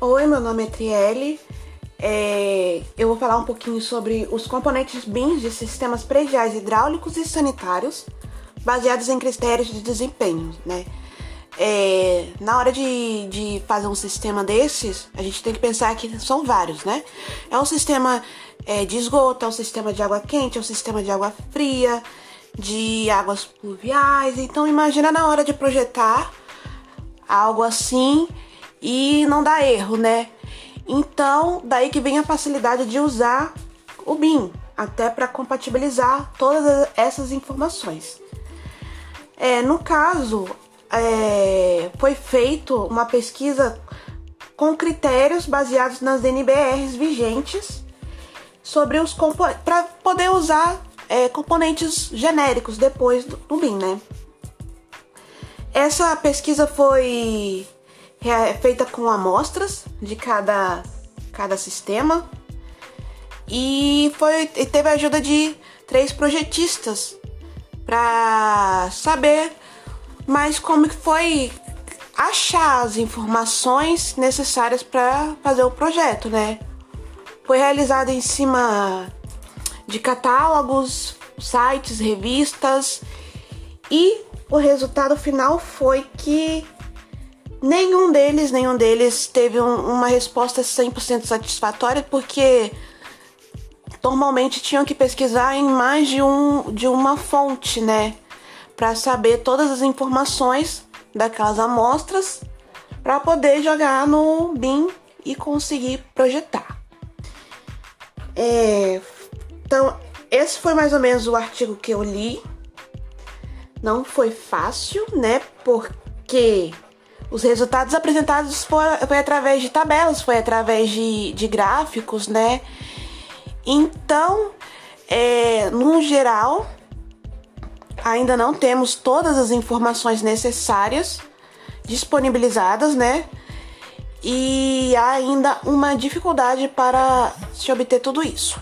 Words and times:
Oi, 0.00 0.28
meu 0.28 0.38
nome 0.38 0.62
é 0.62 0.66
Trielle. 0.66 1.40
É, 1.98 2.80
eu 2.96 3.08
vou 3.08 3.16
falar 3.16 3.36
um 3.36 3.42
pouquinho 3.42 3.80
sobre 3.80 4.28
os 4.30 4.46
componentes 4.46 5.04
BIMs 5.04 5.40
de 5.40 5.50
sistemas 5.50 6.04
prediais 6.04 6.54
hidráulicos 6.54 7.16
e 7.16 7.24
sanitários, 7.24 8.06
baseados 8.64 9.08
em 9.08 9.18
critérios 9.18 9.66
de 9.66 9.80
desempenho, 9.80 10.54
né? 10.64 10.86
É, 11.58 12.28
na 12.40 12.58
hora 12.58 12.70
de, 12.70 13.26
de 13.26 13.60
fazer 13.66 13.88
um 13.88 13.94
sistema 13.96 14.44
desses, 14.44 15.08
a 15.16 15.22
gente 15.22 15.42
tem 15.42 15.52
que 15.52 15.58
pensar 15.58 15.92
que 15.96 16.20
são 16.20 16.44
vários, 16.44 16.84
né? 16.84 17.02
É 17.50 17.58
um 17.58 17.64
sistema 17.64 18.22
é, 18.64 18.84
de 18.84 18.98
esgoto, 18.98 19.46
é 19.46 19.48
um 19.48 19.52
sistema 19.52 19.92
de 19.92 20.00
água 20.00 20.20
quente, 20.20 20.58
é 20.58 20.60
um 20.60 20.64
sistema 20.64 21.02
de 21.02 21.10
água 21.10 21.34
fria, 21.50 22.00
de 22.56 23.10
águas 23.10 23.46
pluviais. 23.46 24.38
Então, 24.38 24.64
imagina 24.64 25.10
na 25.10 25.26
hora 25.26 25.42
de 25.42 25.52
projetar 25.52 26.32
algo 27.28 27.64
assim 27.64 28.28
e 28.80 29.26
não 29.26 29.42
dá 29.42 29.62
erro, 29.64 29.96
né? 29.96 30.28
Então, 30.86 31.60
daí 31.64 31.90
que 31.90 32.00
vem 32.00 32.18
a 32.18 32.22
facilidade 32.22 32.86
de 32.86 32.98
usar 32.98 33.52
o 34.06 34.14
BIM, 34.14 34.50
até 34.76 35.10
para 35.10 35.28
compatibilizar 35.28 36.32
todas 36.38 36.88
essas 36.96 37.30
informações. 37.32 38.20
É, 39.36 39.60
no 39.62 39.78
caso, 39.78 40.48
é, 40.90 41.90
foi 41.98 42.14
feito 42.14 42.74
uma 42.84 43.04
pesquisa 43.04 43.78
com 44.56 44.74
critérios 44.74 45.46
baseados 45.46 46.00
nas 46.00 46.24
NBRs 46.24 46.96
vigentes 46.96 47.84
sobre 48.62 48.98
os 48.98 49.14
para 49.64 49.82
poder 50.02 50.30
usar 50.30 50.80
é, 51.08 51.28
componentes 51.28 52.10
genéricos 52.12 52.76
depois 52.76 53.24
do, 53.24 53.36
do 53.36 53.56
BIM, 53.56 53.76
né? 53.76 54.00
Essa 55.72 56.16
pesquisa 56.16 56.66
foi 56.66 57.66
é 58.24 58.54
feita 58.54 58.84
com 58.84 59.08
amostras 59.08 59.84
de 60.00 60.16
cada, 60.16 60.82
cada 61.32 61.56
sistema 61.56 62.28
e 63.46 64.12
foi 64.18 64.46
teve 64.46 64.88
a 64.88 64.92
ajuda 64.92 65.20
de 65.20 65.56
três 65.86 66.12
projetistas 66.12 67.16
para 67.86 68.90
saber 68.90 69.52
mais 70.26 70.58
como 70.58 70.88
que 70.88 70.96
foi 70.96 71.50
achar 72.16 72.82
as 72.82 72.96
informações 72.96 74.16
necessárias 74.16 74.82
para 74.82 75.36
fazer 75.42 75.62
o 75.62 75.70
projeto, 75.70 76.28
né? 76.28 76.58
Foi 77.44 77.56
realizado 77.56 78.10
em 78.10 78.20
cima 78.20 79.06
de 79.86 79.98
catálogos, 79.98 81.16
sites, 81.38 82.00
revistas 82.00 83.00
e 83.90 84.22
o 84.50 84.56
resultado 84.56 85.16
final 85.16 85.58
foi 85.58 86.06
que 86.18 86.66
Nenhum 87.60 88.12
deles, 88.12 88.52
nenhum 88.52 88.76
deles 88.76 89.26
teve 89.26 89.60
um, 89.60 89.92
uma 89.92 90.06
resposta 90.06 90.62
100% 90.62 91.24
satisfatória, 91.24 92.06
porque 92.08 92.72
normalmente 94.02 94.60
tinham 94.60 94.84
que 94.84 94.94
pesquisar 94.94 95.56
em 95.56 95.64
mais 95.64 96.08
de, 96.08 96.22
um, 96.22 96.72
de 96.72 96.86
uma 96.86 97.16
fonte, 97.16 97.80
né? 97.80 98.14
Para 98.76 98.94
saber 98.94 99.38
todas 99.38 99.70
as 99.70 99.82
informações 99.82 100.86
daquelas 101.12 101.58
amostras 101.58 102.42
para 103.02 103.18
poder 103.18 103.62
jogar 103.62 104.06
no 104.06 104.54
BIM 104.54 104.88
e 105.24 105.34
conseguir 105.34 105.98
projetar. 106.14 106.80
É, 108.36 109.00
então, 109.64 109.98
esse 110.30 110.60
foi 110.60 110.74
mais 110.74 110.92
ou 110.92 111.00
menos 111.00 111.26
o 111.26 111.34
artigo 111.34 111.74
que 111.74 111.92
eu 111.92 112.04
li. 112.04 112.40
Não 113.82 114.04
foi 114.04 114.30
fácil, 114.30 115.04
né? 115.12 115.40
Porque 115.64 116.72
os 117.30 117.42
resultados 117.42 117.94
apresentados 117.94 118.64
foi, 118.64 118.84
foi 119.06 119.18
através 119.18 119.62
de 119.62 119.68
tabelas, 119.68 120.22
foi 120.22 120.38
através 120.38 120.88
de, 120.90 121.32
de 121.32 121.46
gráficos, 121.46 122.26
né? 122.28 122.60
Então, 123.66 124.50
é, 125.08 125.68
no 125.70 126.00
geral, 126.00 126.66
ainda 128.04 128.36
não 128.36 128.54
temos 128.54 128.94
todas 128.94 129.36
as 129.36 129.50
informações 129.50 130.22
necessárias 130.22 131.20
disponibilizadas, 131.84 132.94
né? 132.94 133.24
E 134.22 134.96
há 134.96 135.10
ainda 135.10 135.58
uma 135.64 135.94
dificuldade 135.94 136.68
para 136.68 137.32
se 137.54 137.70
obter 137.70 138.00
tudo 138.00 138.22
isso. 138.22 138.60